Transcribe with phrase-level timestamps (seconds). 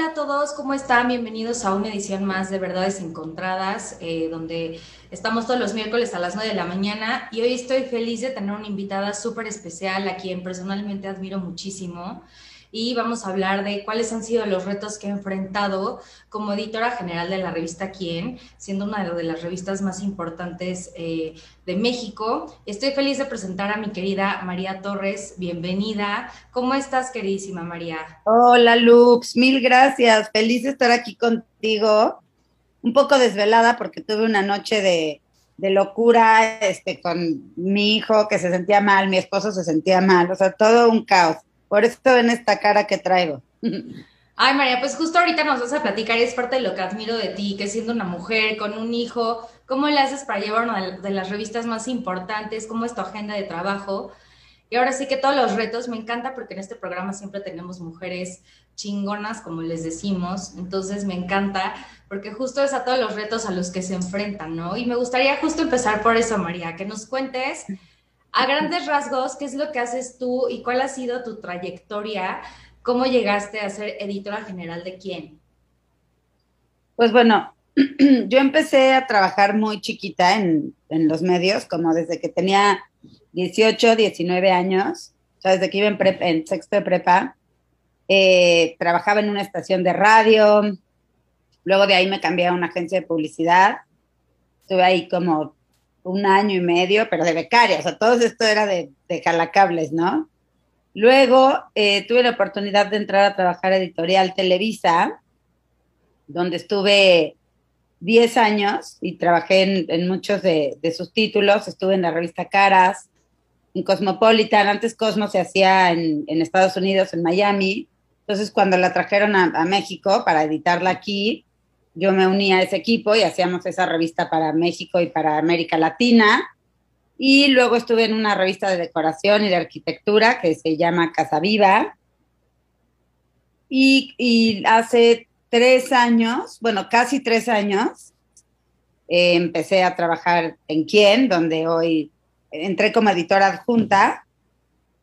[0.00, 1.08] a todos, ¿cómo están?
[1.08, 4.80] Bienvenidos a una edición más de Verdades Encontradas, eh, donde
[5.10, 8.30] estamos todos los miércoles a las 9 de la mañana y hoy estoy feliz de
[8.30, 12.22] tener una invitada súper especial a quien personalmente admiro muchísimo
[12.72, 16.90] y vamos a hablar de cuáles han sido los retos que he enfrentado como editora
[16.92, 21.34] general de la revista Quién, siendo una de las revistas más importantes eh,
[21.66, 22.58] de México.
[22.64, 25.34] Estoy feliz de presentar a mi querida María Torres.
[25.36, 26.32] Bienvenida.
[26.50, 27.98] ¿Cómo estás, queridísima María?
[28.24, 29.36] Hola, Lux.
[29.36, 30.30] Mil gracias.
[30.32, 32.20] Feliz de estar aquí contigo.
[32.80, 35.20] Un poco desvelada porque tuve una noche de,
[35.58, 40.30] de locura este, con mi hijo que se sentía mal, mi esposo se sentía mal,
[40.30, 41.36] o sea, todo un caos.
[41.72, 43.40] Por eso ven esta cara que traigo.
[44.36, 47.16] Ay, María, pues justo ahorita nos vas a platicar es parte de lo que admiro
[47.16, 50.98] de ti, que siendo una mujer con un hijo, ¿cómo le haces para llevar una
[50.98, 52.66] de las revistas más importantes?
[52.66, 54.12] ¿Cómo es tu agenda de trabajo?
[54.68, 57.80] Y ahora sí que todos los retos, me encanta porque en este programa siempre tenemos
[57.80, 58.42] mujeres
[58.74, 61.72] chingonas, como les decimos, entonces me encanta
[62.06, 64.76] porque justo es a todos los retos a los que se enfrentan, ¿no?
[64.76, 67.64] Y me gustaría justo empezar por eso, María, que nos cuentes
[68.32, 72.40] a grandes rasgos, ¿qué es lo que haces tú y cuál ha sido tu trayectoria?
[72.82, 75.38] ¿Cómo llegaste a ser editora general de quién?
[76.96, 77.54] Pues bueno,
[78.28, 82.80] yo empecé a trabajar muy chiquita en, los medios, como desde que tenía
[83.32, 87.36] 18, 19 años, o sea, desde que iba en, en sexto de prepa.
[88.08, 90.62] Eh, trabajaba en una estación de radio,
[91.64, 93.78] luego de ahí me cambié a una agencia de publicidad.
[94.62, 95.54] Estuve ahí como
[96.02, 99.92] un año y medio, pero de becaria, o sea, todo esto era de, de jalacables,
[99.92, 100.28] ¿no?
[100.94, 105.22] Luego eh, tuve la oportunidad de entrar a trabajar a Editorial Televisa,
[106.26, 107.36] donde estuve
[108.00, 111.66] 10 años y trabajé en, muchos de, sus títulos.
[111.66, 113.08] Estuve en la revista Caras,
[113.74, 114.68] en Cosmopolitan.
[114.68, 117.88] Antes Cosmo se hacía en, Estados Unidos, en Miami.
[118.20, 121.46] Entonces, cuando la trajeron a México para editarla aquí,
[121.94, 125.76] yo me uní a ese equipo y hacíamos esa revista para México y para América
[125.76, 126.42] Latina.
[127.18, 131.38] Y luego estuve en una revista de decoración y de arquitectura que se llama Casa
[131.40, 131.96] Viva.
[133.68, 138.12] Y, hace tres años, bueno, casi tres años,
[139.08, 142.10] eh, empecé a trabajar en Quién, donde hoy
[142.50, 144.26] entré como editora adjunta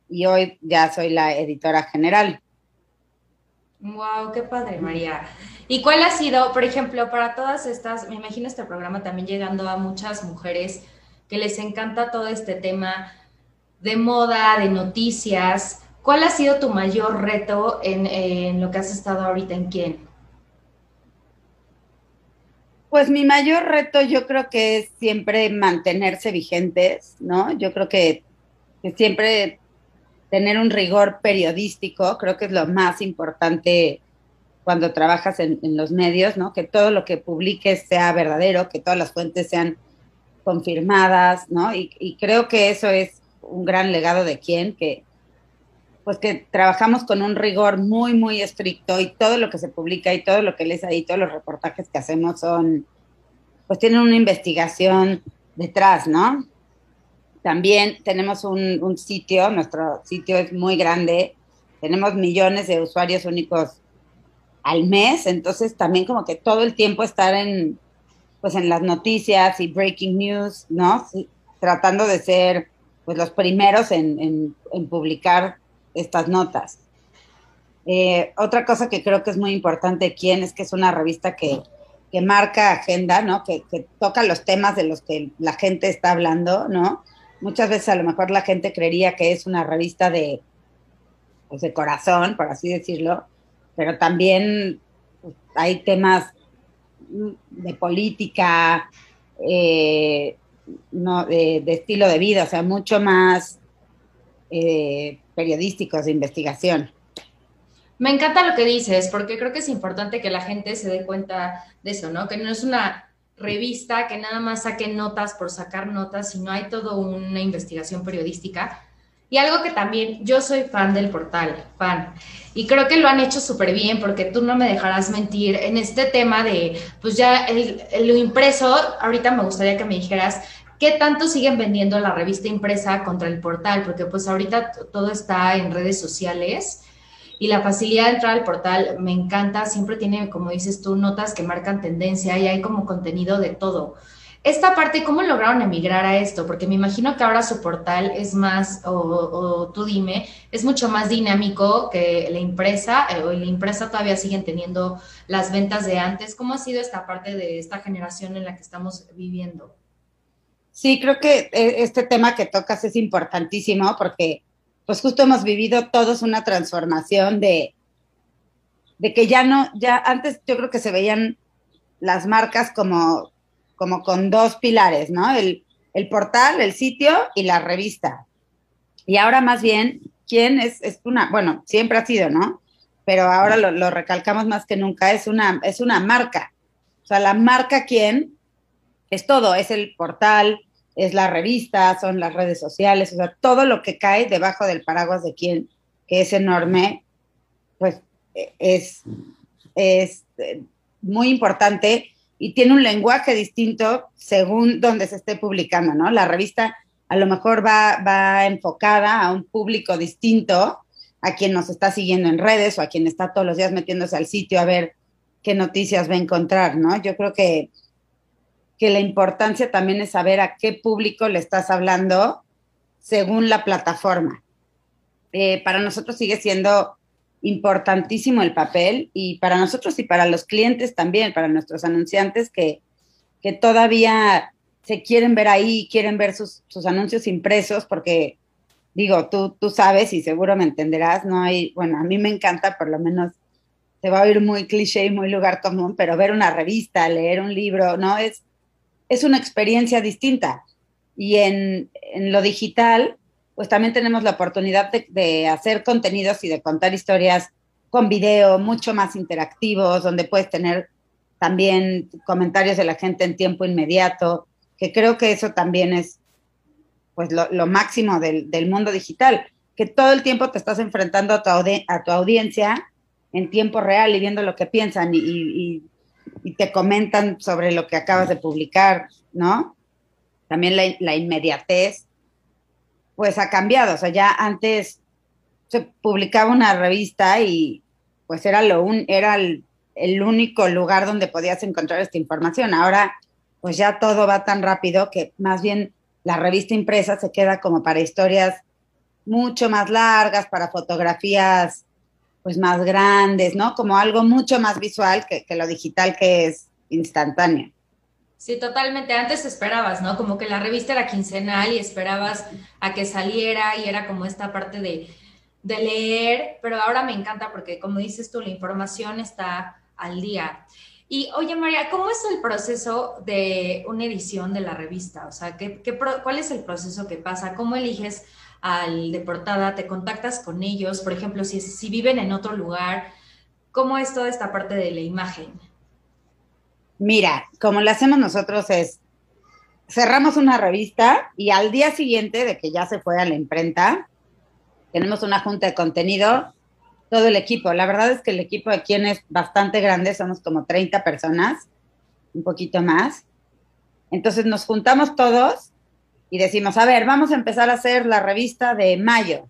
[0.07, 2.41] y hoy ya soy la editora general.
[3.81, 5.21] Wow, qué padre, María.
[5.69, 9.69] ¿Y cuál ha sido, por ejemplo, para todas estas, me imagino este programa también llegando
[9.69, 10.83] a muchas mujeres
[11.29, 13.13] que les encanta todo este tema
[13.79, 15.81] de moda, de noticias?
[16.01, 19.99] ¿Cuál ha sido tu mayor reto en, lo que has estado ahorita en quién?
[22.89, 27.53] Pues mi mayor reto yo creo que es siempre mantenerse vigentes, ¿no?
[27.53, 28.23] Yo creo que,
[28.81, 29.59] que, siempre
[30.29, 34.01] tener un rigor periodístico, creo que es lo más importante
[34.63, 36.53] cuando trabajas en, los medios, ¿no?
[36.53, 39.77] Que todo lo que publiques sea verdadero, que todas las fuentes sean
[40.43, 41.73] confirmadas, ¿no?
[41.73, 45.03] Y, creo que eso es un gran legado de quién, que
[46.03, 50.13] pues que trabajamos con un rigor muy, muy estricto y todo lo que se publica
[50.13, 52.85] y todo lo que lees ahí, todos los reportajes que hacemos son,
[53.67, 55.21] pues tienen una investigación
[55.55, 56.45] detrás, ¿no?
[57.41, 61.35] También tenemos un, un sitio, nuestro sitio es muy grande,
[61.81, 63.77] tenemos millones de usuarios únicos
[64.63, 67.79] al mes, entonces también como que todo el tiempo estar en,
[68.41, 71.07] pues en las noticias y breaking news, ¿no?
[71.59, 72.67] tratando de ser
[73.05, 74.55] pues los primeros en,
[74.89, 75.57] publicar
[75.93, 76.77] estas notas.
[77.85, 80.43] Eh, otra cosa que creo que es muy importante, ¿quién?
[80.43, 81.63] Es que es una revista que,
[82.21, 83.43] marca agenda, ¿no?
[83.43, 83.63] Que,
[83.99, 87.03] toca los temas de los que la gente está hablando, ¿no?
[87.41, 90.41] Muchas veces a lo mejor la gente creería que es una revista de,
[91.47, 93.25] pues corazón, por así decirlo,
[93.75, 94.79] pero también
[95.21, 96.33] pues, hay temas
[97.49, 98.89] de política,
[99.47, 100.35] eh,
[100.91, 103.59] no, de, estilo de vida, o sea, mucho más
[104.51, 106.91] eh, periodísticos de investigación.
[107.97, 111.05] Me encanta lo que dices, porque creo que es importante que la gente se dé
[111.05, 112.27] cuenta de eso, ¿no?
[112.27, 113.08] Que no es una
[113.39, 118.83] revista que nada más saque notas por sacar notas, sino hay toda una investigación periodística
[119.31, 122.13] y algo que también, yo soy fan del portal, fan.
[122.55, 125.77] Y creo que lo han hecho súper bien porque tú no me dejarás mentir en
[125.77, 130.41] este tema de, pues ya el, lo impreso, ahorita me gustaría que me dijeras,
[130.79, 133.83] ¿qué tanto siguen vendiendo la revista impresa contra el portal?
[133.83, 136.85] Porque pues ahorita todo está en redes sociales
[137.39, 141.33] y la facilidad de entrar al portal me encanta, siempre tiene, como dices tú, notas
[141.33, 143.95] que marcan tendencia y hay como contenido de todo.
[144.43, 146.45] esta parte, ¿cómo lograron emigrar a esto?
[146.47, 151.09] Porque me imagino que ahora su portal es más, o, tú dime, es mucho más
[151.09, 156.35] dinámico que la impresa, eh, o la impresa todavía siguen teniendo las ventas de antes.
[156.35, 159.75] ¿Cómo ha sido esta parte de esta generación en la que estamos viviendo?
[160.71, 164.43] Sí, creo que eh, este tema que tocas es importantísimo porque
[164.89, 167.75] pues justo hemos vivido todos una transformación de,
[168.97, 171.37] de que ya no, ya antes yo creo que se veían
[171.99, 173.31] las marcas como
[173.75, 175.29] como con dos pilares, ¿no?
[175.29, 175.63] El,
[176.09, 178.25] portal, el sitio y la revista.
[179.05, 182.59] Y ahora más bien, ¿quién es, es una, bueno, siempre ha sido, ¿no?
[183.05, 186.51] Pero ahora lo, recalcamos más que nunca, es una, es una marca.
[187.03, 188.33] O sea, la marca quién
[189.11, 190.61] es todo, es el portal,
[190.99, 194.83] es la revista, son las redes sociales, o sea, todo lo que cae debajo del
[194.83, 195.69] paraguas de quién,
[196.07, 197.05] que es enorme,
[197.77, 198.01] pues
[198.35, 199.03] e, es,
[199.75, 200.61] es eh,
[201.01, 206.11] muy importante y tiene un lenguaje distinto según donde se esté publicando, ¿no?
[206.11, 206.75] La revista
[207.07, 210.79] a lo mejor va, va enfocada a un público distinto
[211.21, 214.17] a quien nos está siguiendo en redes o a quien está todos los días metiéndose
[214.17, 214.95] al sitio a ver
[215.43, 217.01] qué noticias va a encontrar, ¿no?
[217.01, 217.69] Yo creo que,
[218.79, 222.43] que la importancia también es saber a qué público le estás hablando
[222.99, 224.41] según la plataforma.
[225.33, 226.95] Eh, para nosotros sigue siendo
[227.41, 232.81] importantísimo el papel y para nosotros y para los clientes también, para nuestros anunciantes que,
[233.41, 234.53] que todavía
[234.83, 238.37] se quieren ver ahí, quieren ver sus, sus, anuncios impresos, porque
[238.93, 242.77] digo, tú, tú sabes y seguro me entenderás, no hay, bueno, a mí me encanta,
[242.77, 243.33] por lo menos
[244.01, 247.41] se va a oír muy cliché y muy lugar común, pero ver una revista, leer
[247.41, 248.17] un libro, ¿no?
[248.17, 248.43] Es,
[249.09, 250.63] es una experiencia distinta.
[251.17, 253.17] Y en, lo digital,
[253.55, 257.49] pues también tenemos la oportunidad de, hacer contenidos y de contar historias
[257.89, 260.89] con video mucho más interactivos, donde puedes tener
[261.39, 266.19] también comentarios de la gente en tiempo inmediato, que creo que eso también es
[267.15, 272.11] pues lo, máximo del, mundo digital, que todo el tiempo te estás enfrentando a tu
[272.11, 272.89] audiencia
[273.33, 275.83] en tiempo real y viendo lo que piensan y,
[276.57, 279.75] te comentan sobre lo que acabas de publicar, ¿no?
[280.47, 282.05] También la, la inmediatez
[283.15, 283.95] pues ha cambiado.
[283.95, 285.01] O sea, ya antes
[285.67, 287.83] se publicaba una revista y
[288.27, 289.63] pues era, lo un, era el,
[290.21, 292.73] único lugar donde podías encontrar esta información.
[292.73, 293.15] Ahora,
[293.59, 297.83] pues ya todo va tan rápido que más bien la revista impresa se queda como
[297.83, 298.61] para historias
[299.25, 301.85] mucho más largas, para fotografías
[302.43, 303.75] pues más grandes, ¿no?
[303.75, 307.71] Como algo mucho más visual que, lo digital que es instantáneo.
[308.37, 309.13] Sí, totalmente.
[309.13, 310.15] Antes esperabas, ¿no?
[310.15, 312.45] Como que la revista era quincenal y esperabas
[312.79, 315.13] a que saliera y era como esta parte de,
[315.63, 320.65] de leer, pero ahora me encanta porque, como dices tú, la información está al día.
[321.11, 325.25] Y oye, María, ¿cómo es el proceso de una edición de la revista?
[325.27, 327.55] O sea, ¿qué, qué, cuál es el proceso que pasa?
[327.55, 328.25] ¿Cómo eliges
[328.61, 329.75] al de portada?
[329.75, 331.01] ¿Te contactas con ellos?
[331.01, 333.11] Por ejemplo, si, si viven en otro lugar,
[333.71, 335.47] ¿cómo es toda esta parte de la imagen?
[336.97, 338.99] Mira, como lo hacemos nosotros es,
[339.87, 344.09] cerramos una revista y al día siguiente de que ya se fue a la imprenta,
[344.91, 346.53] tenemos una junta de contenido,
[347.09, 347.73] todo el equipo.
[347.73, 351.67] La verdad es que el equipo de quien es bastante grande, somos como 30 personas,
[352.33, 353.25] un poquito más.
[354.11, 355.68] Entonces nos juntamos todos
[356.29, 359.47] y decimos, a ver, vamos a empezar a hacer la revista de mayo.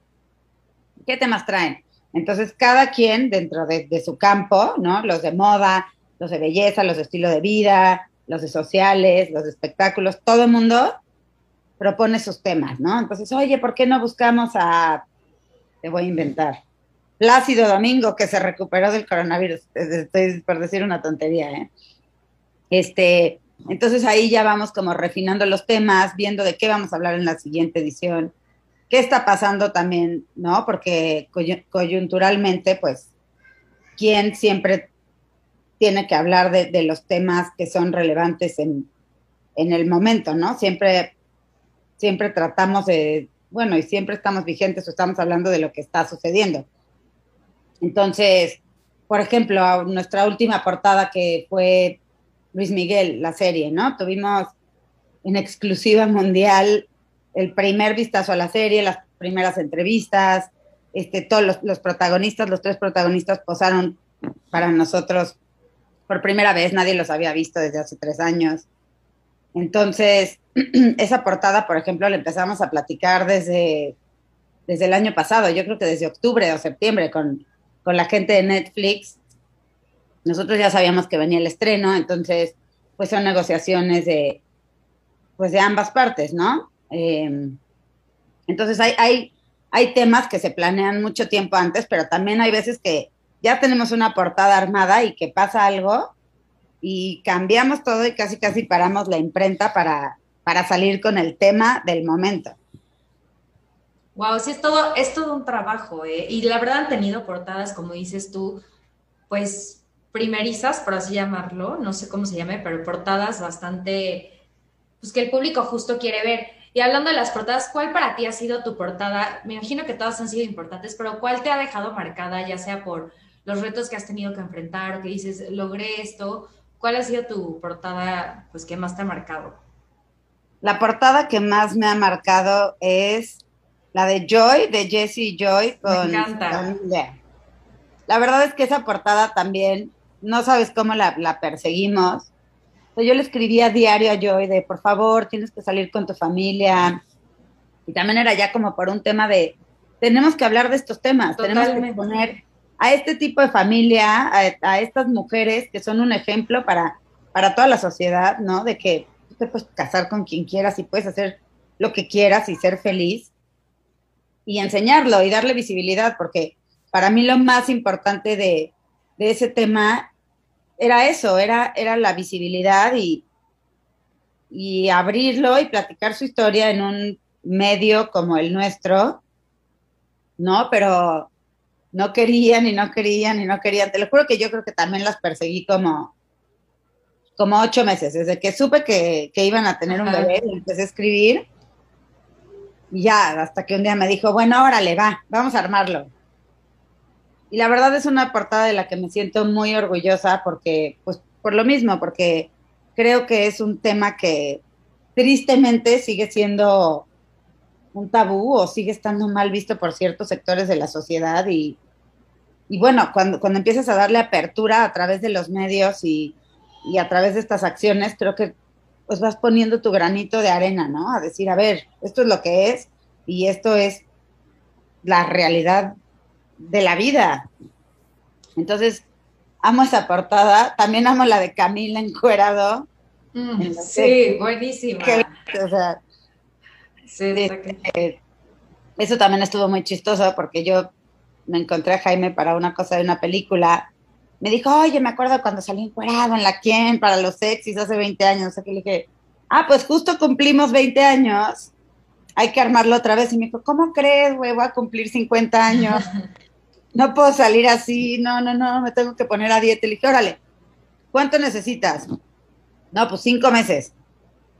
[1.05, 1.83] ¿Qué temas traen?
[2.13, 5.05] Entonces cada quien dentro de, su campo, ¿no?
[5.05, 5.87] Los de moda,
[6.19, 10.43] los de belleza, los de estilo de vida, los de sociales, los de espectáculos, todo
[10.43, 10.95] el mundo
[11.77, 12.99] propone sus temas, ¿no?
[12.99, 15.05] Entonces, oye, ¿por qué no buscamos a,
[15.81, 16.63] te voy a inventar,
[17.17, 19.61] Plácido Domingo, que se recuperó del coronavirus?
[19.73, 21.69] Estoy por decir una tontería, ¿eh?
[22.69, 27.15] Este, entonces ahí ya vamos como refinando los temas, viendo de qué vamos a hablar
[27.15, 28.31] en la siguiente edición,
[28.89, 30.65] qué está pasando también, ¿no?
[30.65, 31.29] Porque
[31.69, 33.09] coyunturalmente, pues,
[33.97, 34.89] ¿quién siempre
[35.77, 38.89] tiene que hablar de, los temas que son relevantes en,
[39.55, 40.57] el momento, ¿no?
[40.57, 41.15] Siempre,
[41.97, 46.07] siempre tratamos de, bueno, y siempre estamos vigentes o estamos hablando de lo que está
[46.07, 46.65] sucediendo.
[47.81, 48.61] Entonces,
[49.07, 51.99] por ejemplo, nuestra última portada que fue
[52.53, 53.95] Luis Miguel, la serie, ¿no?
[53.97, 54.47] Tuvimos
[55.23, 56.87] en exclusiva mundial
[57.33, 60.49] el primer vistazo a la serie, las primeras entrevistas,
[60.93, 63.97] este, todos los, protagonistas, los tres protagonistas posaron
[64.49, 65.37] para nosotros
[66.07, 68.63] por primera vez, nadie los había visto desde hace tres años.
[69.53, 70.39] Entonces,
[70.97, 73.95] esa portada, por ejemplo, la empezamos a platicar desde,
[74.65, 77.45] desde el año pasado, yo creo que desde octubre o septiembre con,
[77.83, 79.18] con la gente de Netflix.
[80.23, 82.55] Nosotros ya sabíamos que venía el estreno, entonces,
[82.97, 84.41] pues son negociaciones de,
[85.37, 86.69] pues de ambas partes, ¿no?
[86.89, 87.57] Em,
[88.47, 89.33] entonces hay, hay,
[89.71, 93.09] hay temas que se planean mucho tiempo antes, pero también hay veces que
[93.41, 96.13] ya tenemos una portada armada y que pasa algo
[96.81, 101.83] y cambiamos todo y casi casi paramos la imprenta para, para salir con el tema
[101.85, 102.55] del momento.
[104.15, 106.25] Wow, sí, es todo, es todo un trabajo, ¿eh?
[106.29, 108.61] Y la verdad han tenido portadas, como dices tú,
[109.29, 109.78] pues
[110.11, 114.31] primerizas, por así llamarlo, no sé cómo se llame, pero portadas bastante,
[114.99, 116.47] pues que el público justo quiere ver.
[116.73, 119.41] Y hablando de las portadas, ¿cuál para ti ha sido tu portada?
[119.45, 122.83] Me imagino que todas han sido importantes, pero ¿cuál te ha dejado marcada, ya sea
[122.83, 123.11] por
[123.45, 126.49] los retos que has tenido que enfrentar o que dices, logré esto?
[126.77, 129.55] ¿Cuál ha sido tu portada, pues, que más te ha marcado?
[130.61, 133.45] La portada que más me ha marcado es
[133.93, 135.77] la de Joy, de Jessie Joy.
[135.81, 136.75] Con Me encanta.
[138.07, 142.31] La verdad es que esa portada también, no sabes cómo la, perseguimos.
[142.95, 147.03] yo le escribía diario a Joy de, por favor, tienes que salir con tu familia.
[147.85, 149.55] Y también era ya como por un tema de,
[149.99, 152.43] tenemos que hablar de estos temas, tenemos que poner
[152.77, 154.29] a este tipo de familia,
[154.61, 156.99] a, estas mujeres que son un ejemplo para,
[157.33, 158.63] para toda la sociedad, ¿no?
[158.63, 159.07] De que
[159.37, 161.39] te puedes casar con quien quieras y puedes hacer
[161.77, 163.31] lo que quieras y ser feliz
[164.45, 166.57] y enseñarlo y darle visibilidad, porque
[166.91, 168.73] para mí lo más importante de,
[169.19, 170.13] ese tema
[170.77, 173.25] era eso, era, era la visibilidad y,
[174.49, 179.21] y abrirlo y platicar su historia en un medio como el nuestro,
[180.37, 180.69] ¿no?
[180.71, 181.29] Pero
[181.91, 183.91] no querían y no querían y no querían.
[183.91, 186.15] Te lo juro que yo creo que también las perseguí como,
[187.37, 190.85] como ocho meses, desde que supe que, iban a tener un bebé y empecé a
[190.85, 191.47] escribir
[192.91, 196.09] ya, hasta que un día me dijo, bueno, órale, va, vamos a armarlo.
[197.51, 201.21] Y la verdad es una portada de la que me siento muy orgullosa porque, pues,
[201.41, 202.51] por lo mismo, porque
[202.95, 204.61] creo que es un tema que
[205.15, 207.05] tristemente sigue siendo
[207.93, 211.77] un tabú o sigue estando mal visto por ciertos sectores de la sociedad y,
[212.69, 216.35] y bueno, cuando, cuando empiezas a darle apertura a través de los medios y,
[216.85, 218.53] y a través de estas acciones, creo que
[219.07, 221.11] pues vas poniendo tu granito de arena, ¿no?
[221.11, 222.89] A decir, a ver, esto es lo que es
[223.25, 224.03] y esto es
[225.03, 225.95] la realidad
[226.59, 227.49] de la vida.
[228.55, 229.03] Entonces,
[229.63, 232.87] amo esa portada, también amo la de Camila encuerado.
[233.33, 235.03] Mm, sí, buenísima.
[235.03, 236.01] o sea,
[237.07, 237.33] sí,
[238.97, 240.91] eso también estuvo muy chistoso porque yo
[241.47, 243.91] me encontré a Jaime para una cosa de una película
[244.39, 247.97] me dijo, oye, me acuerdo cuando salí encuerado en la quien para los sexys hace
[247.97, 248.57] 20 años.
[248.57, 249.09] O que le dije,
[249.49, 251.71] ah, pues justo cumplimos 20 años,
[252.35, 253.33] hay que armarlo otra vez.
[253.33, 254.53] Y me dijo, ¿cómo crees, güey?
[254.53, 256.03] Voy a cumplir 50 años.
[256.93, 259.87] No puedo salir así, no, no, no, me tengo que poner a dieta.
[259.87, 260.39] Le dije, órale,
[261.11, 262.07] ¿cuánto necesitas?
[262.91, 263.93] No, pues cinco meses.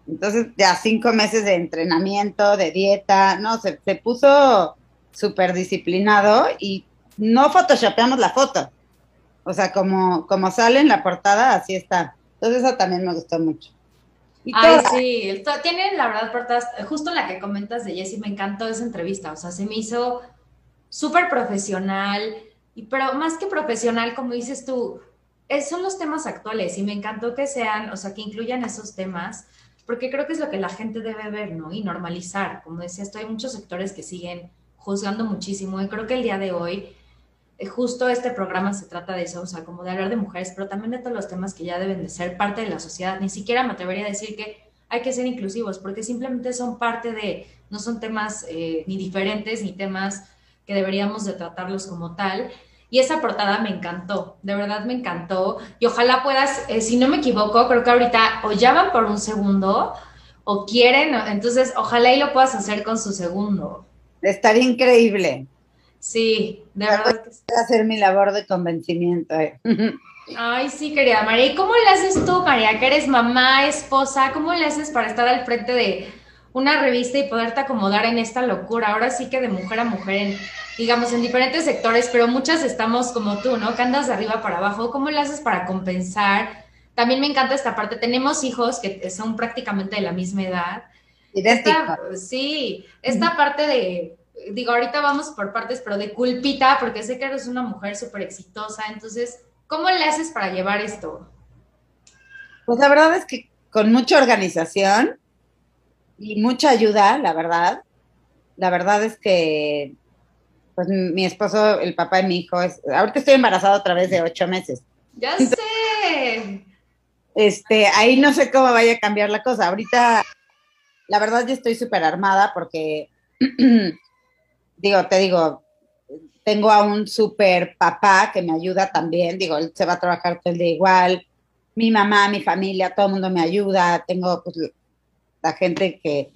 [0.07, 4.75] Entonces, ya cinco meses de entrenamiento, de dieta, no, se, se puso
[5.12, 6.86] súper disciplinado y
[7.17, 8.71] no photoshopeamos la foto
[9.50, 12.15] o sea, como, como sale en la portada, así está.
[12.36, 13.71] Entonces eso también me gustó mucho.
[14.53, 18.83] Ay, sí, tiene la verdad portadas, justo la que comentas de Jessie, me encantó esa
[18.83, 20.21] entrevista, o sea, se me hizo
[20.89, 22.36] súper profesional,
[22.75, 25.00] y, pero más que profesional, como dices tú,
[25.67, 29.48] son los temas actuales y me encantó que sean, o sea, que incluyan esos temas,
[29.86, 31.72] porque creo que es lo que la gente debe ver, ¿no?
[31.72, 32.62] Y normalizar.
[32.63, 36.51] Como decías, hay muchos sectores que siguen juzgando muchísimo y creo que el día de
[36.51, 36.96] hoy
[37.58, 40.53] eh, justo este programa se trata de eso, o sea, como de hablar de mujeres,
[40.55, 43.19] pero también de todos los temas que ya deben de ser parte de la sociedad.
[43.19, 47.12] Ni siquiera me atrevería a decir que hay que ser inclusivos, porque simplemente son parte
[47.12, 50.29] de, no son temas eh, ni diferentes, ni temas
[50.70, 52.52] que deberíamos de tratarlos como tal.
[52.92, 55.58] Y esa portada me encantó, de verdad me encantó.
[55.80, 59.06] Y ojalá puedas, eh, si no me equivoco, creo que ahorita o ya van por
[59.06, 59.94] un segundo
[60.44, 63.84] o quieren, entonces ojalá y lo puedas hacer con su segundo.
[64.22, 65.48] Estaría increíble.
[65.98, 67.42] Sí, de verdad que sí.
[67.60, 69.34] hacer mi labor de convencimiento.
[69.40, 69.60] Eh.
[70.38, 71.48] Ay, sí, querida María.
[71.48, 74.30] ¿Y cómo le haces tú, María, que eres mamá, esposa?
[74.34, 76.19] ¿Cómo le haces para estar al frente de
[76.53, 78.89] una revista y poderte acomodar en esta locura?
[78.89, 80.38] Ahora sí que de mujer a mujer, en,
[80.77, 83.75] digamos, en diferentes sectores, pero muchas estamos como tú, ¿no?
[83.75, 84.91] Que andas de arriba para abajo.
[84.91, 86.65] ¿Cómo le haces para compensar?
[86.96, 87.96] También me encanta esta parte.
[87.96, 90.84] Tenemos hijos que son prácticamente de la misma edad.
[92.15, 94.20] sí, esta parte de
[94.51, 98.22] digo, ahorita vamos por partes, pero de culpita, porque sé que eres una mujer súper
[98.22, 101.29] exitosa, entonces, ¿cómo le haces para llevar esto?
[102.65, 105.20] Pues la verdad es que con mucha organización
[106.20, 107.84] y mucha ayuda, la verdad.
[108.58, 109.94] La verdad es que,
[110.76, 114.22] pues mi esposo, el papá de mi hijo, es, ahorita estoy embarazada otra vez de
[114.22, 114.82] ocho meses.
[115.16, 116.66] Ya sé.
[117.36, 119.68] Este, ahí no sé cómo vaya a cambiar la cosa.
[119.68, 120.24] Ahorita
[121.10, 123.10] la verdad yo estoy súper armada porque,
[124.78, 125.64] digo, te digo,
[126.46, 130.40] tengo a un súper papá que me ayuda también, digo, él se va a trabajar
[130.42, 131.26] todo el día igual,
[131.76, 134.56] mi mamá, mi familia, todo el mundo me ayuda, tengo pues,
[135.41, 136.31] la gente que,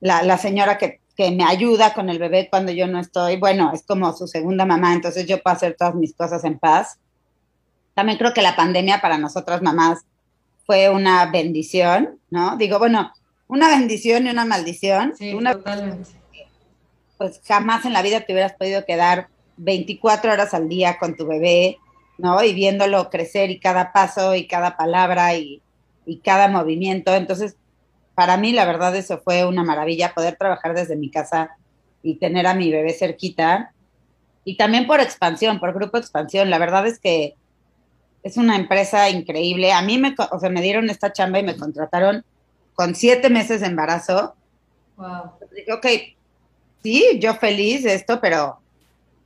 [0.00, 3.72] la, la señora que, que, me ayuda con el bebé cuando yo no estoy, bueno,
[3.74, 6.98] es como su segunda mamá, entonces yo puedo hacer todas mis cosas en paz.
[7.94, 10.00] También creo que la pandemia para nosotras mamás
[10.66, 12.56] fue una bendición, ¿no?
[12.56, 13.12] Digo, bueno,
[13.46, 15.14] una bendición y una maldición.
[15.16, 16.24] Sí, una, totalmente
[17.16, 21.26] pues jamás en la vida te hubieras podido quedar 24 horas al día con tu
[21.26, 21.78] bebé,
[22.18, 22.42] ¿no?
[22.42, 25.62] Y viéndolo crecer y cada paso y cada palabra y,
[26.06, 27.14] y cada movimiento.
[27.14, 27.56] Entonces,
[28.14, 31.56] para mí, la verdad, eso fue una maravilla, poder trabajar desde mi casa
[32.02, 33.72] y tener a mi bebé cerquita.
[34.44, 36.50] Y también por expansión, por Grupo Expansión.
[36.50, 37.34] La verdad es que
[38.22, 39.72] es una empresa increíble.
[39.72, 42.24] A mí me, o sea, me dieron esta chamba y me contrataron
[42.74, 44.34] con siete meses de embarazo.
[44.96, 45.32] Wow.
[45.54, 45.86] Dije, ok,
[46.82, 48.58] sí, yo feliz de esto, pero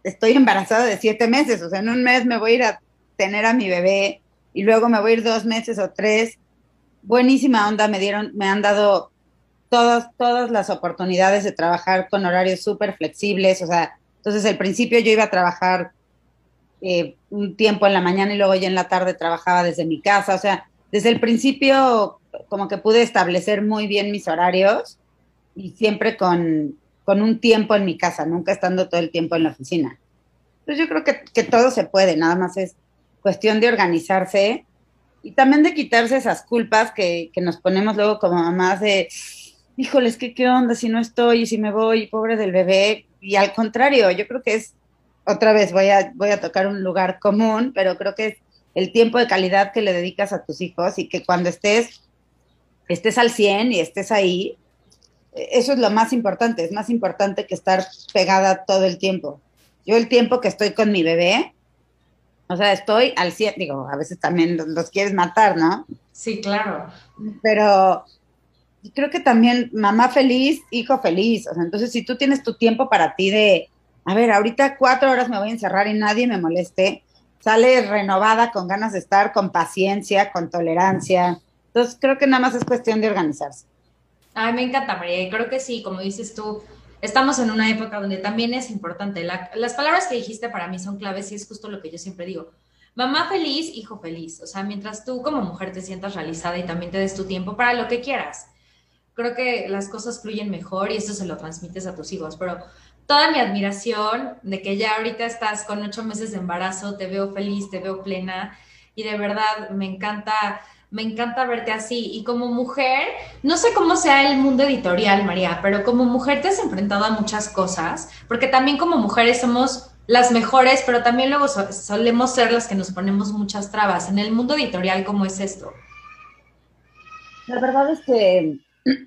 [0.03, 2.81] estoy embarazada de siete meses, o sea, en un mes me voy a ir a
[3.17, 4.23] tener a mi bebé
[4.55, 6.39] y luego me voy a ir dos meses o tres.
[7.03, 9.11] Buenísima onda, me dieron, me han dado
[9.69, 14.99] todas, todas las oportunidades de trabajar con horarios súper flexibles, o sea, entonces al principio
[14.99, 15.93] yo iba a trabajar
[16.81, 20.01] eh, un tiempo en la mañana y luego ya en la tarde trabajaba desde mi
[20.01, 24.99] casa, o sea, desde el principio como que pude establecer muy bien mis horarios
[25.55, 29.45] y siempre con, con un tiempo en mi casa, nunca estando todo el tiempo en
[29.45, 29.99] la oficina.
[30.61, 32.75] Entonces yo creo que, que todo se puede, nada más es
[33.23, 34.65] cuestión de organizarse
[35.23, 39.09] y también de quitarse esas culpas que, que nos ponemos luego como mamás de,
[39.77, 43.07] híjoles, ¿qué, ¿qué onda si no estoy y si me voy, pobre del bebé?
[43.21, 44.75] Y al contrario, yo creo que es,
[45.25, 48.37] otra vez voy a, voy a tocar un lugar común, pero creo que es
[48.75, 52.03] el tiempo de calidad que le dedicas a tus hijos y que cuando estés,
[52.89, 54.57] estés al 100 y estés ahí,
[55.35, 59.41] eso es lo más importante, es más importante que estar pegada todo el tiempo.
[59.87, 61.55] Yo el tiempo que estoy con mi bebé,
[62.49, 65.87] o sea, estoy al 100, digo, a veces también los, los, quieres matar, ¿no?
[66.13, 66.87] Sí, claro.
[67.43, 68.05] Pero
[68.95, 72.89] creo que también mamá feliz, hijo feliz, o sea, entonces si tú tienes tu tiempo
[72.89, 73.69] para ti de,
[74.05, 77.03] a ver, ahorita cuatro horas me voy a encerrar y nadie me moleste,
[77.41, 81.41] sale renovada con ganas de estar, con paciencia, con tolerancia.
[81.69, 83.67] Entonces creo que nada más es cuestión de organizarse.
[84.35, 85.29] Ay, me encanta, María.
[85.31, 86.63] Creo que sí, como dices tú,
[87.01, 89.25] estamos en una época donde también es importante.
[89.25, 91.99] La, las palabras que dijiste para mí son claves y es justo lo que yo
[91.99, 92.53] siempre digo.
[92.95, 94.41] Mamá feliz, hijo feliz.
[94.43, 97.57] O sea, mientras tú como mujer te sientas realizada y también te des tu tiempo
[97.57, 98.49] para lo que quieras.
[99.15, 102.37] Creo que las cosas fluyen mejor y eso se lo transmites a tus hijos.
[102.37, 102.59] Pero
[103.07, 107.33] toda mi admiración de que ya ahorita estás con ocho meses de embarazo, te veo
[107.33, 108.59] feliz, te veo plena
[108.95, 112.11] y de verdad me encanta me encanta verte así.
[112.13, 113.09] Y como mujer,
[113.43, 117.11] no sé cómo sea el mundo editorial, María, pero como mujer te has enfrentado a
[117.11, 122.67] muchas cosas, porque también como mujeres somos las mejores, pero también luego solemos ser las
[122.67, 124.09] que nos ponemos muchas trabas.
[124.09, 125.73] En el mundo editorial, ¿cómo es esto?
[127.47, 128.59] La verdad es que,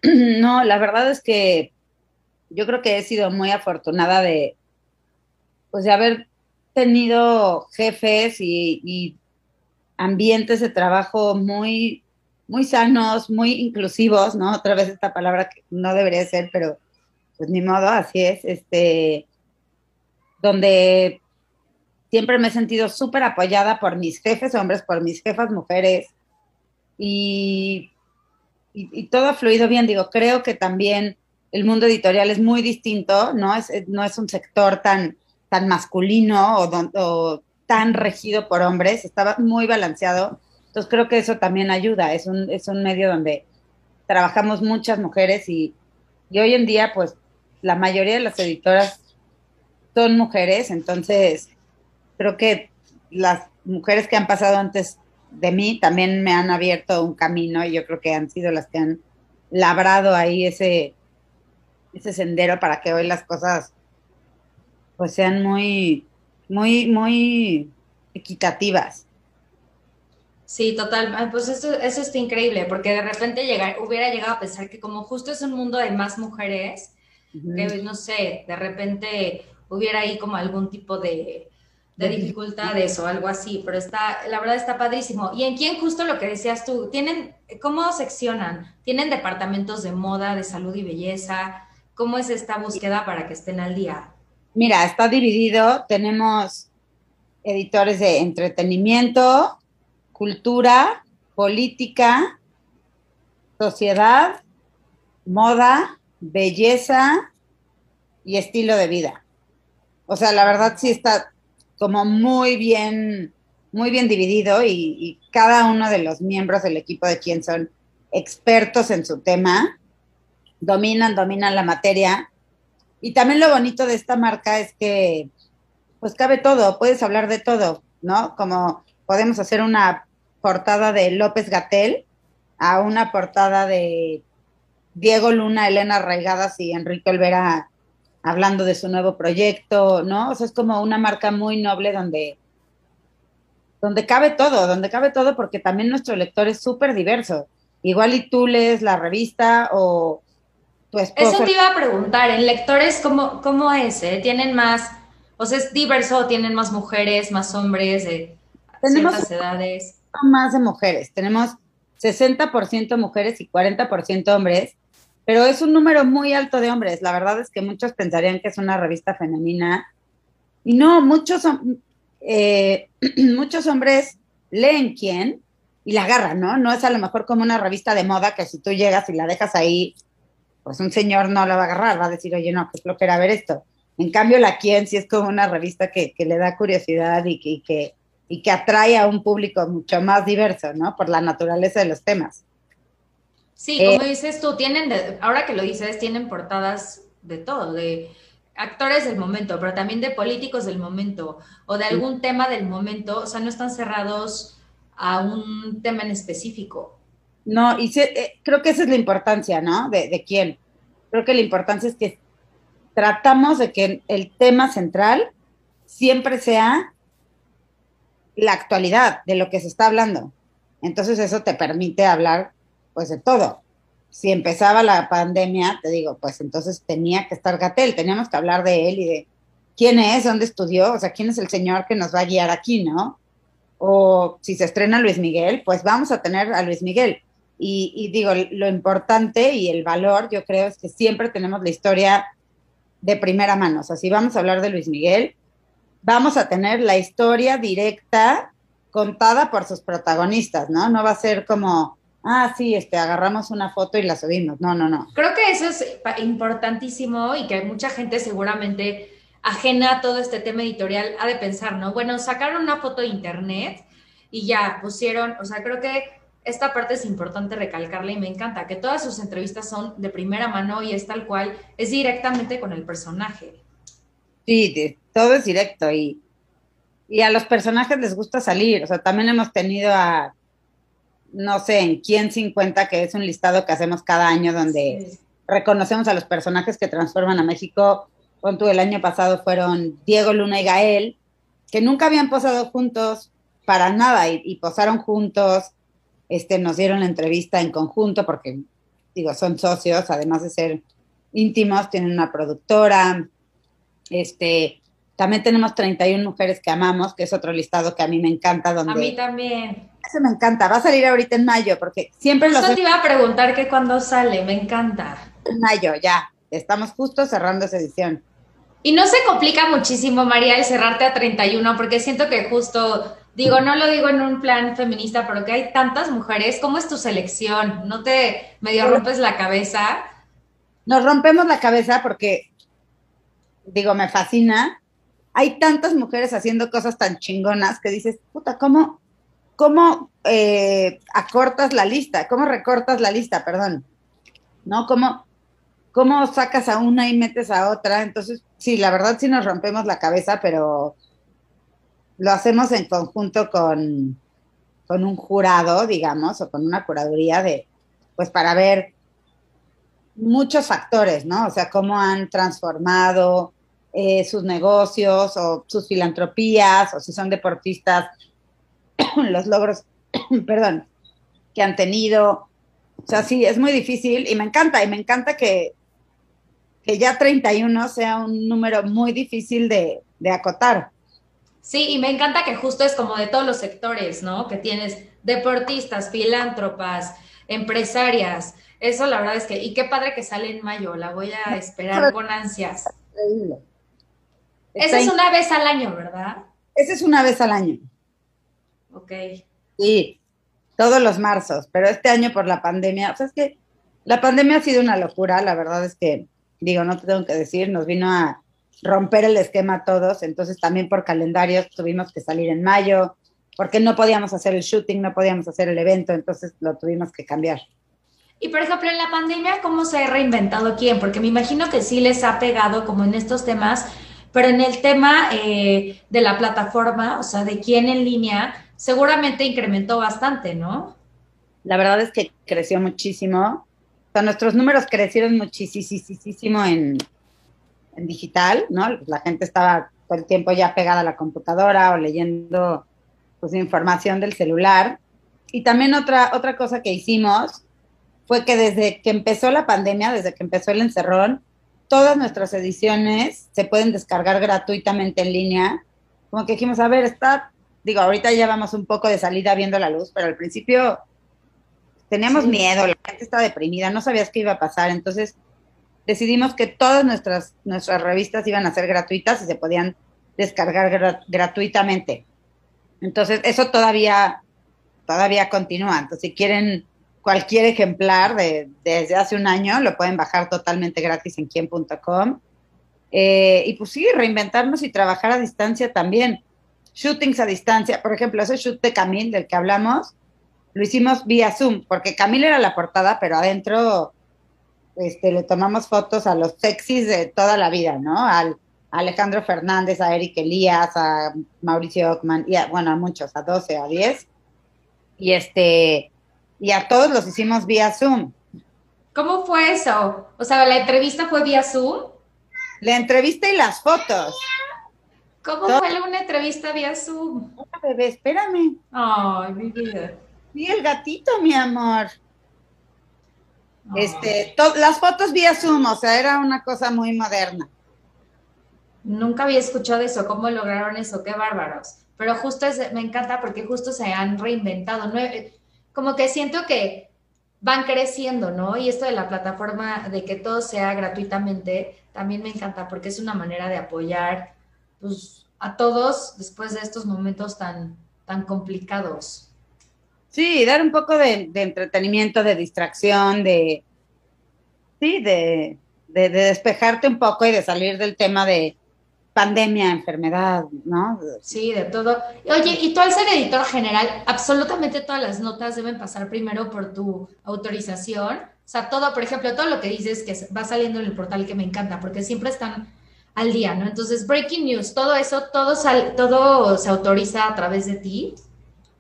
[0.39, 1.73] no, la verdad es que
[2.49, 4.57] yo creo que he sido muy afortunada de,
[5.71, 6.27] pues de haber
[6.73, 9.17] tenido jefes y, y
[10.01, 12.03] ambientes de trabajo muy,
[12.47, 14.51] muy sanos, muy inclusivos, ¿no?
[14.51, 16.79] Otra vez esta palabra que no debería ser, pero
[17.37, 19.27] pues ni modo, así es, este,
[20.41, 21.21] donde
[22.09, 26.07] siempre me he sentido súper apoyada por mis jefes hombres, por mis jefas mujeres,
[26.97, 27.91] y,
[28.73, 29.85] y, todo ha fluido bien.
[29.85, 31.15] Digo, creo que también
[31.51, 33.55] el mundo editorial es muy distinto, ¿no?
[33.55, 35.17] Es, no es un sector tan,
[35.49, 40.41] tan masculino o tan regido por hombres, estaba muy balanceado.
[40.67, 43.45] Entonces creo que eso también ayuda, es un, es un medio donde
[44.07, 45.73] trabajamos muchas mujeres y,
[46.29, 47.15] y hoy en día pues
[47.61, 48.99] la mayoría de las editoras
[49.95, 51.47] son mujeres, entonces
[52.17, 52.71] creo que
[53.09, 54.97] las mujeres que han pasado antes
[55.29, 58.67] de mí también me han abierto un camino y yo creo que han sido las
[58.67, 58.99] que han
[59.49, 60.93] labrado ahí ese,
[61.93, 63.71] ese sendero para que hoy las cosas
[64.97, 66.05] pues sean muy,
[66.51, 67.71] muy, muy
[68.13, 69.05] equitativas.
[70.45, 71.29] Sí, total.
[71.31, 75.03] Pues eso, eso está increíble, porque de repente llegar, hubiera llegado a pensar que como
[75.03, 76.93] justo es un mundo de más mujeres,
[77.33, 77.55] uh -huh.
[77.55, 81.49] que no sé, de repente hubiera ahí como algún tipo de,
[81.95, 85.31] de dificultades o algo así, pero está, la verdad está padrísimo.
[85.33, 88.75] Y en quién justo lo que decías tú, tienen, ¿cómo seccionan?
[88.83, 91.69] ¿Tienen departamentos de moda, de salud y belleza?
[91.93, 94.11] ¿Cómo es esta búsqueda para que estén al día?
[94.53, 96.69] Mira, está dividido, tenemos
[97.43, 99.57] editores de entretenimiento,
[100.11, 102.39] cultura, política,
[103.57, 104.41] sociedad
[105.25, 107.31] moda, belleza
[108.25, 109.23] y estilo de vida.
[110.05, 111.31] O sea, la verdad sí está
[111.77, 113.33] como muy bien,
[113.71, 117.69] muy bien dividido y, y cada uno de los miembros del equipo de quien son
[118.11, 119.79] expertos en su tema,
[120.59, 122.30] dominan, dominan la materia.
[123.01, 125.29] Y también lo bonito de esta marca es que,
[125.99, 128.35] pues cabe todo, puedes hablar de todo, ¿no?
[128.35, 130.05] Como podemos hacer una
[130.41, 132.05] portada de López Gatel
[132.57, 134.21] a una portada de
[134.93, 137.69] Diego Luna, Elena Raigadas y Enrique Olvera
[138.23, 140.29] hablando de su nuevo proyecto, ¿no?
[140.29, 142.37] O sea, es como una marca muy noble donde,
[143.81, 147.47] donde cabe todo, donde cabe todo porque también nuestro lector es súper diverso.
[147.81, 150.21] Igual y tú lees la revista o
[150.91, 151.31] tu esposo...
[151.31, 154.03] Eso te iba a preguntar, ¿en lectores cómo, cómo es?
[154.03, 154.19] Eh?
[154.21, 154.91] ¿Tienen más,
[155.37, 158.35] o sea, es diverso, tienen más mujeres, más hombres de
[158.81, 159.95] Tenemos ciertas edades?
[160.23, 161.51] Más de mujeres, tenemos
[162.01, 164.75] 60% mujeres y 40% hombres,
[165.25, 167.01] pero es un número muy alto de hombres.
[167.01, 169.87] La verdad es que muchos pensarían que es una revista femenina
[170.63, 171.43] y no, muchos,
[172.21, 174.17] eh, muchos hombres
[174.49, 175.41] leen quién
[175.83, 176.57] y la agarran, ¿no?
[176.57, 179.13] No es a lo mejor como una revista de moda que si tú llegas y
[179.13, 179.95] la dejas ahí,
[180.63, 182.95] pues un señor no la va a agarrar, va a decir, oye, no, que lo
[182.99, 183.63] a ver esto.
[183.97, 187.39] En cambio, la quién sí es como una revista que, que le da curiosidad y
[187.39, 187.95] que, y que,
[188.27, 190.95] y que atrae a un público mucho más diverso, ¿no?
[190.95, 192.43] Por la naturaleza de los temas.
[193.53, 197.73] Sí, como eh, dices tú, tienen, de, ahora que lo dices, tienen portadas de todo,
[197.73, 198.09] de
[198.55, 203.19] actores del momento, pero también de políticos del momento o de algún tema del momento,
[203.19, 204.57] o sea, no están cerrados
[204.95, 206.97] a un tema en específico.
[207.51, 209.89] No, y se, eh, creo que esa es la importancia, ¿no?
[209.89, 210.57] De, de, quién.
[211.09, 212.17] Creo que la importancia es que
[212.93, 215.31] tratamos de que el tema central
[215.85, 216.93] siempre sea
[218.37, 220.31] la actualidad de lo que se está hablando.
[220.81, 222.53] Entonces eso te permite hablar
[222.93, 223.59] pues de todo.
[224.09, 228.63] Si empezaba la pandemia, te digo, pues entonces tenía que estar Gatel, teníamos que hablar
[228.63, 229.27] de él y de
[229.75, 232.49] quién es, dónde estudió, o sea, quién es el señor que nos va a guiar
[232.49, 233.19] aquí, ¿no?
[233.77, 237.21] O si se estrena Luis Miguel, pues vamos a tener a Luis Miguel.
[237.63, 241.69] Y, y digo, lo importante y el valor, yo creo, es que siempre tenemos la
[241.69, 242.25] historia
[243.01, 243.81] de primera mano.
[243.81, 245.35] O sea, si vamos a hablar de Luis Miguel,
[246.01, 248.51] vamos a tener la historia directa
[248.89, 250.89] contada por sus protagonistas, ¿no?
[250.89, 254.59] No va a ser como, ah, sí, este, agarramos una foto y la subimos.
[254.59, 255.07] No, no, no.
[255.13, 255.85] Creo que eso es
[256.17, 259.09] importantísimo y que mucha gente seguramente
[259.43, 261.93] ajena a todo este tema editorial ha de pensar, ¿no?
[261.93, 263.85] Bueno, sacaron una foto de internet
[264.31, 268.67] y ya pusieron, o sea, creo que esta parte es importante recalcarla y me encanta,
[268.67, 272.73] que todas sus entrevistas son de primera mano y es tal cual, es directamente con
[272.73, 273.55] el personaje.
[274.45, 276.19] Sí, todo es directo y,
[277.07, 280.33] y a los personajes les gusta salir, o sea, también hemos tenido a
[281.33, 286.07] no sé, en quién 50, que es un listado que hacemos cada año donde reconocemos
[286.07, 288.09] a los personajes que transforman a México.
[288.39, 291.17] Con el año pasado fueron Diego Luna y Gael,
[291.71, 293.31] que nunca habían posado juntos
[293.65, 295.71] para nada y, posaron juntos,
[296.31, 298.59] este, nos dieron la entrevista en conjunto porque,
[299.13, 300.81] digo, son socios, además de ser
[301.33, 303.27] íntimos, tienen una productora,
[304.09, 304.81] este,
[305.17, 308.73] también tenemos 31 mujeres que amamos, que es otro listado que a mí me encanta.
[308.73, 309.89] Donde, a mí también.
[310.07, 310.67] Eso me encanta.
[310.69, 312.49] Va a salir ahorita en mayo, porque siempre.
[312.49, 315.17] Eso te iba a preguntar que cuando sale, me encanta.
[315.45, 316.31] En mayo, ya.
[316.49, 318.23] Estamos justo cerrando esa edición.
[318.83, 323.61] Y no se complica muchísimo, María, el cerrarte a 31, porque siento que justo, digo,
[323.61, 326.59] no lo digo en un plan feminista, pero que hay tantas mujeres.
[326.61, 327.87] ¿Cómo es tu selección?
[327.87, 329.99] ¿No te medio rompes la cabeza?
[330.85, 332.51] Nos rompemos la cabeza porque,
[333.65, 334.81] digo, me fascina.
[335.33, 338.99] Hay tantas mujeres haciendo cosas tan chingonas que dices, puta, ¿cómo,
[339.55, 343.85] cómo eh, acortas la lista, cómo recortas la lista, perdón,
[344.65, 344.85] ¿no?
[344.87, 345.25] ¿Cómo,
[345.93, 348.01] ¿Cómo sacas a una y metes a otra?
[348.01, 350.95] Entonces, sí, la verdad sí nos rompemos la cabeza, pero
[352.21, 354.15] lo hacemos en conjunto con,
[354.85, 357.65] con un jurado, digamos, o con una curaduría de,
[358.15, 358.93] pues para ver
[360.15, 361.47] muchos factores, ¿no?
[361.47, 363.53] O sea, cómo han transformado
[363.91, 368.09] eh, sus negocios o sus filantropías, o si son deportistas,
[369.15, 369.83] los logros,
[370.45, 370.85] perdón,
[371.55, 372.49] que han tenido.
[372.97, 375.73] O sea, sí, es muy difícil y me encanta, y me encanta que,
[376.83, 380.91] que ya 31 sea un número muy difícil de, de acotar.
[381.61, 384.47] Sí, y me encanta que justo es como de todos los sectores, ¿no?
[384.47, 387.15] Que tienes deportistas, filántropas,
[387.47, 388.55] empresarias.
[388.79, 391.55] Eso la verdad es que, y qué padre que sale en mayo, la voy a
[391.55, 392.85] esperar con ansias.
[393.11, 393.57] Increíble.
[394.73, 396.37] Esa es una vez al año, ¿verdad?
[396.75, 397.77] Esa es una vez al año.
[398.93, 399.11] Ok.
[399.77, 400.19] Sí,
[400.75, 403.57] todos los marzos, pero este año por la pandemia, o sea, es que
[404.03, 406.25] La pandemia ha sido una locura, la verdad es que,
[406.59, 408.40] digo, no te tengo que decir, nos vino a
[408.83, 413.15] romper el esquema a todos, entonces también por calendarios tuvimos que salir en mayo,
[413.55, 417.25] porque no podíamos hacer el shooting, no podíamos hacer el evento, entonces lo tuvimos que
[417.25, 417.61] cambiar.
[418.39, 420.99] Y por ejemplo, en la pandemia, ¿cómo se ha reinventado quién?
[420.99, 423.85] Porque me imagino que sí les ha pegado como en estos temas,
[424.31, 429.43] pero en el tema eh, de la plataforma, o sea, de quién en línea, seguramente
[429.43, 430.95] incrementó bastante, ¿no?
[431.63, 433.67] La verdad es que creció muchísimo.
[434.09, 436.97] O sea, nuestros números crecieron muchísimo en,
[437.95, 438.89] en digital, ¿no?
[439.07, 442.85] La gente estaba todo el tiempo ya pegada a la computadora o leyendo
[443.39, 444.99] pues, información del celular.
[445.51, 447.63] Y también otra, otra cosa que hicimos
[448.27, 451.41] fue que desde que empezó la pandemia, desde que empezó el encerrón,
[451.87, 455.83] todas nuestras ediciones se pueden descargar gratuitamente en línea.
[456.29, 457.51] Como que dijimos, a ver, está,
[457.83, 460.99] digo, ahorita ya vamos un poco de salida viendo la luz, pero al principio
[462.07, 465.35] teníamos miedo, la gente estaba deprimida, no sabías qué iba a pasar, entonces
[466.07, 469.95] decidimos que todas nuestras, nuestras revistas iban a ser gratuitas y se podían
[470.37, 472.25] descargar gratuitamente.
[473.01, 474.41] Entonces, eso todavía,
[475.05, 475.99] todavía continúa.
[475.99, 476.85] Entonces, si quieren
[477.21, 482.39] cualquier ejemplar de, desde hace un año, lo pueden bajar totalmente gratis en quien.com.
[483.11, 486.43] Eh, y pues sí, reinventarnos y trabajar a distancia también.
[486.93, 490.13] Shootings a distancia, por ejemplo, ese shoot de Camille del que hablamos,
[490.73, 494.13] lo hicimos vía Zoom, porque Camille era la portada, pero adentro
[494.95, 498.17] este, le tomamos fotos a los sexys de toda la vida, ¿no?
[498.17, 498.57] Al
[498.91, 503.77] Alejandro Fernández, a Eric Elías, a Mauricio Ockman, y a, bueno, a muchos, a 12,
[503.77, 504.27] a 10.
[505.17, 506.11] Y este,
[506.59, 508.31] y a todos los hicimos vía Zoom.
[509.13, 510.27] ¿Cómo fue eso?
[510.37, 512.11] O sea, la entrevista fue vía Zoom.
[512.81, 514.35] La entrevista y las fotos.
[515.43, 517.51] ¿Cómo fue una entrevista vía Zoom?
[517.55, 518.77] Hola, bebé, espérame.
[518.91, 520.13] Ay, mi vida.
[520.53, 522.07] Sí, el gatito, mi amor.
[523.95, 527.67] Este, las fotos vía Zoom, o sea, era una cosa muy moderna.
[529.03, 531.95] Nunca había escuchado eso, cómo lograron eso, qué bárbaros.
[532.17, 535.11] Pero justo me encanta porque justo se han reinventado.
[535.91, 537.09] como que siento que
[537.61, 538.77] van creciendo, ¿no?
[538.77, 543.19] Y esto de la plataforma, de que todo sea gratuitamente, también me encanta porque es
[543.19, 544.53] una manera de apoyar
[544.99, 549.50] pues, a todos después de estos momentos tan, tan complicados.
[550.31, 553.83] Sí, dar un poco de, entretenimiento, de distracción, de,
[554.99, 558.77] sí, de, despejarte un poco y de salir del tema de
[559.33, 561.19] pandemia, enfermedad, ¿no?
[561.41, 562.17] Sí, de todo.
[562.45, 566.93] Oye, y tú al ser editor general, absolutamente todas las notas deben pasar primero por
[566.93, 568.37] tu autorización.
[568.37, 571.45] O sea, todo, por ejemplo, todo lo que dices que va saliendo en el portal
[571.45, 572.87] que me encanta, porque siempre están
[573.35, 573.85] al día, ¿no?
[573.85, 575.75] Entonces, breaking news, todo eso, todo,
[576.15, 578.35] todo se autoriza a través de ti.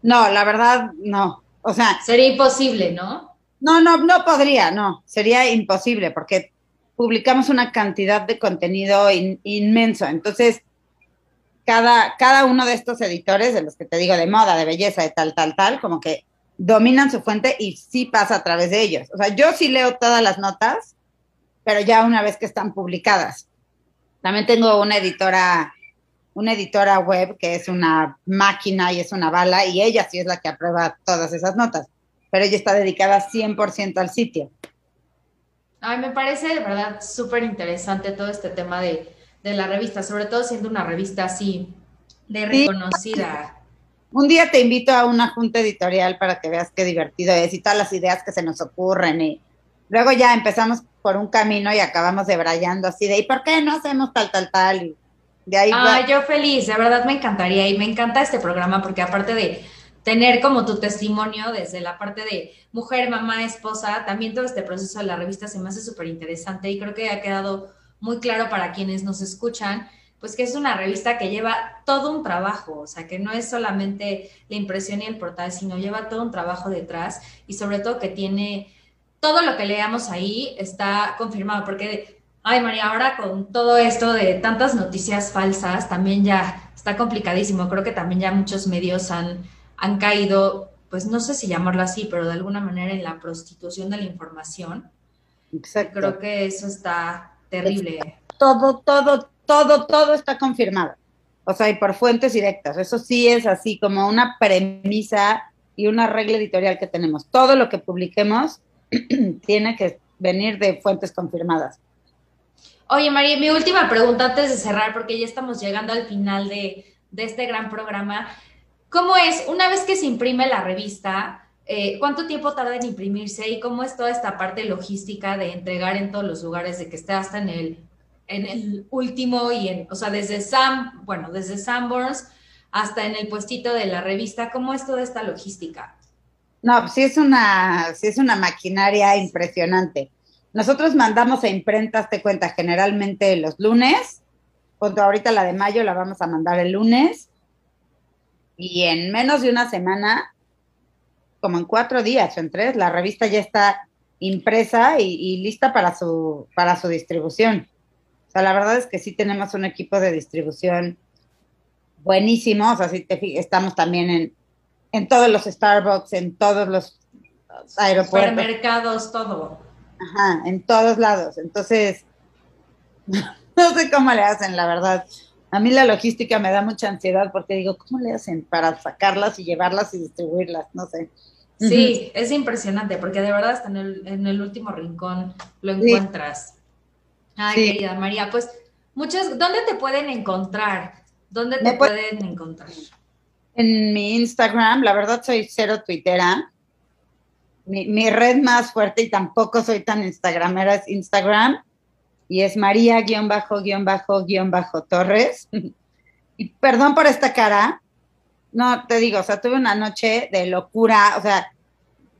[0.01, 1.43] No, la verdad, no.
[1.61, 1.99] O sea.
[2.03, 3.35] Sería imposible, ¿no?
[3.59, 5.03] No, no, no podría, no.
[5.05, 6.51] Sería imposible porque
[6.95, 9.09] publicamos una cantidad de contenido
[9.43, 10.05] inmenso.
[10.05, 10.61] Entonces,
[11.65, 15.03] cada, cada uno de estos editores, de los que te digo, de moda, de belleza,
[15.03, 16.25] de tal, tal, tal, como que
[16.57, 19.07] dominan su fuente y sí pasa a través de ellos.
[19.13, 20.95] O sea, yo sí leo todas las notas,
[21.63, 23.47] pero ya una vez que están publicadas.
[24.21, 25.73] También tengo una editora
[26.33, 30.25] una editora web que es una máquina y es una bala y ella sí es
[30.25, 31.87] la que aprueba todas esas notas,
[32.29, 34.49] pero ella está dedicada 100% al sitio.
[35.81, 39.09] Ay, me parece de verdad súper interesante todo este tema de,
[39.43, 41.73] la revista, sobre todo siendo una revista así
[42.27, 43.57] de reconocida.
[44.11, 47.59] Un día te invito a una junta editorial para que veas qué divertido es y
[47.59, 49.41] todas las ideas que se nos ocurren y
[49.89, 53.75] luego ya empezamos por un camino y acabamos debrayando así de ¿y por qué no
[53.75, 54.83] hacemos tal, tal, tal?
[54.83, 54.97] Y
[55.73, 59.65] ah, yo feliz, de verdad me encantaría y me encanta este programa porque aparte de
[60.03, 64.99] tener como tu testimonio desde la parte de mujer, mamá, esposa, también todo este proceso
[64.99, 68.49] de la revista se me hace súper interesante y creo que ha quedado muy claro
[68.49, 69.87] para quienes nos escuchan,
[70.19, 73.49] pues que es una revista que lleva todo un trabajo, o sea, que no es
[73.49, 77.99] solamente la impresión y el portal, sino lleva todo un trabajo detrás y sobre todo
[77.99, 78.73] que tiene
[79.19, 84.35] todo lo que leamos ahí está confirmado, porque Ay, María, ahora con todo esto de
[84.35, 87.69] tantas noticias falsas, también ya está complicadísimo.
[87.69, 89.43] Creo que también ya muchos medios han,
[89.77, 93.91] han caído, pues no sé si llamarlo así, pero de alguna manera en la prostitución
[93.91, 94.89] de la información.
[95.53, 95.99] Exacto.
[95.99, 98.17] Creo que eso está terrible.
[98.39, 100.93] Todo, todo, todo, todo está confirmado.
[101.43, 102.77] O sea, y por fuentes directas.
[102.77, 105.43] Eso sí es así como una premisa
[105.75, 107.27] y una regla editorial que tenemos.
[107.27, 108.61] Todo lo que publiquemos
[109.45, 111.79] tiene que venir de fuentes confirmadas.
[112.93, 116.93] Oye, María, mi última pregunta antes de cerrar, porque ya estamos llegando al final de,
[117.15, 118.27] este gran programa.
[118.89, 123.47] ¿Cómo es, una vez que se imprime la revista, eh, ¿cuánto tiempo tarda en imprimirse
[123.47, 126.97] y cómo es toda esta parte logística de entregar en todos los lugares, de que
[126.97, 127.47] esté hasta en
[128.27, 132.27] el, último y en, o sea, desde Sam, bueno, desde Sanborns
[132.73, 135.95] hasta en el puestito de la revista, ¿cómo es toda esta logística?
[136.61, 140.11] No, pues sí es una, sí es una maquinaria impresionante.
[140.53, 144.21] Nosotros mandamos a imprentas, te cuenta, generalmente los lunes,
[144.77, 147.29] cuando ahorita la de mayo la vamos a mandar el lunes,
[148.57, 150.35] y en menos de una semana,
[151.39, 153.87] como en cuatro días o en tres, la revista ya está
[154.19, 157.67] impresa y, lista para su, para su distribución.
[158.27, 160.97] O sea, la verdad es que sí tenemos un equipo de distribución
[162.03, 164.33] buenísimo, o sea, sí estamos también en,
[164.91, 166.99] en todos los Starbucks, en todos los
[167.77, 168.29] aeropuertos.
[168.29, 169.70] Supermercados, todo.
[170.01, 171.37] Ajá, en todos lados.
[171.37, 172.05] Entonces,
[173.07, 175.05] no sé cómo le hacen, la verdad.
[175.51, 179.37] A mí la logística me da mucha ansiedad porque digo, ¿cómo le hacen para sacarlas
[179.37, 180.67] y llevarlas y distribuirlas?
[180.73, 181.09] No sé.
[181.59, 186.55] Sí, es impresionante porque de verdad hasta en el, en el último rincón lo encuentras.
[187.35, 188.49] Ay, querida María, pues
[188.95, 191.03] muchas, ¿dónde te pueden encontrar?
[191.29, 192.69] ¿Dónde te pueden encontrar?
[193.53, 196.50] En mi Instagram, la verdad soy cero twittera.
[197.65, 201.63] Mi, red más fuerte y tampoco soy tan instagramera es Instagram
[202.27, 203.09] y es María-Torres.
[206.37, 207.81] y perdón por esta cara.
[208.51, 211.51] No, te digo, o sea, tuve una noche de locura, o sea,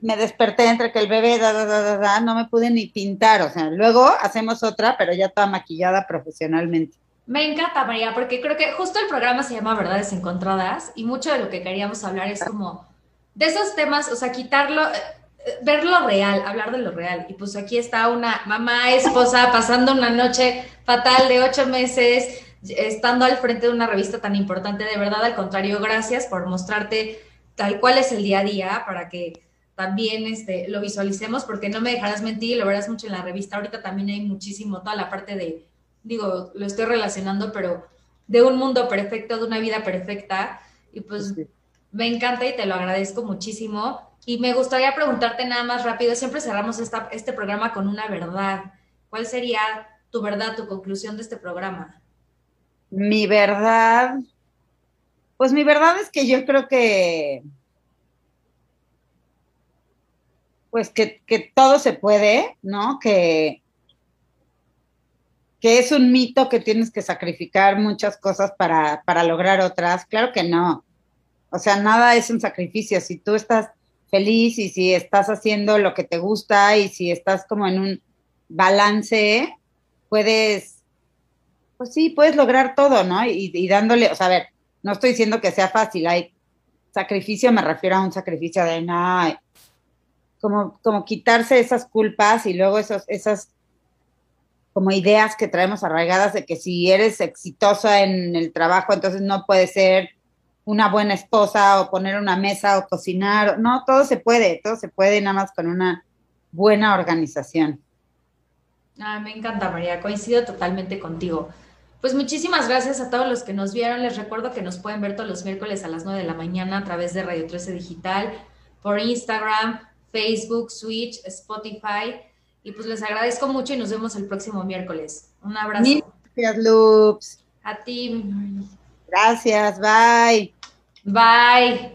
[0.02, 3.42] me desperté entre que el bebé, da, da, da, da, no me pude ni pintar,
[3.42, 6.98] o sea, luego hacemos otra, pero ya toda maquillada profesionalmente.
[7.28, 11.32] Me encanta, María, porque creo que justo el programa se llama Verdades Encontradas y mucho
[11.32, 12.86] de lo que queríamos hablar es como
[13.36, 14.82] de esos temas, o sea, quitarlo,
[15.64, 17.26] ver lo real, hablar de lo real.
[17.30, 23.26] Y pues aquí está una mamá, esposa, pasando una noche fatal de ocho meses, estando
[23.26, 24.84] al frente de una revista tan importante.
[24.84, 27.22] De verdad, al contrario, gracias por mostrarte
[27.56, 29.44] tal cual es el día a día para que
[29.76, 33.56] también este, lo visualicemos, porque no me dejarás mentir, lo verás mucho en la revista.
[33.56, 35.66] Ahorita también hay muchísimo, toda la parte de
[36.04, 37.86] digo, lo estoy relacionando, pero
[38.28, 40.62] de un mundo perfecto, de una vida perfecta.
[40.94, 41.34] Y pues
[41.92, 44.11] me encanta y te lo agradezco muchísimo.
[44.26, 48.74] Y me gustaría preguntarte nada más rápido, siempre cerramos esta, este programa con una verdad.
[49.10, 49.60] ¿Cuál sería
[50.12, 52.02] tu verdad, tu conclusión de este programa?
[52.92, 54.16] Mi verdad,
[55.38, 57.42] pues mi verdad es que yo creo que,
[60.70, 63.00] pues que, que todo se puede, ¿no?
[63.00, 63.62] Que,
[65.60, 70.06] que es un mito que tienes que sacrificar muchas cosas para, para lograr otras.
[70.06, 70.84] Claro que no.
[71.50, 73.00] O sea, nada es un sacrificio.
[73.02, 73.70] Si tú estás
[74.12, 78.02] feliz y si estás haciendo lo que te gusta y si estás como en un
[78.50, 79.58] balance,
[80.10, 80.84] puedes,
[81.78, 83.26] pues sí, puedes lograr todo, ¿no?
[83.26, 84.48] Y, dándole, o sea, a ver,
[84.84, 86.34] no estoy diciendo que sea fácil, hay
[86.94, 89.42] sacrificio, me refiero a un sacrificio de nada,
[90.42, 93.50] como, como quitarse esas culpas y luego esos, esas
[94.74, 99.46] como ideas que traemos arraigadas de que si eres exitosa en el trabajo, entonces no
[99.46, 100.10] puedes ser
[100.66, 103.60] una buena esposa o poner una mesa o cocinar.
[103.60, 106.06] No, todo se puede, todo se puede nada más con una
[106.52, 107.82] buena organización.
[109.00, 111.50] Ah, me encanta, María, coincido totalmente contigo.
[112.02, 114.02] Pues muchísimas gracias a todos los que nos vieron.
[114.02, 116.80] Les recuerdo que nos pueden ver todos los miércoles a las 9 de la mañana
[116.80, 118.34] a través de Radio 13 Digital,
[118.82, 119.80] por Instagram,
[120.12, 122.22] Facebook, Switch, Spotify.
[122.64, 125.30] Y pues les agradezco mucho y nos vemos el próximo miércoles.
[125.44, 126.02] Un abrazo.
[126.36, 127.44] Gracias, Loops.
[127.64, 128.24] A ti.
[129.12, 130.54] Gracias, bye.
[131.06, 131.92] Bye.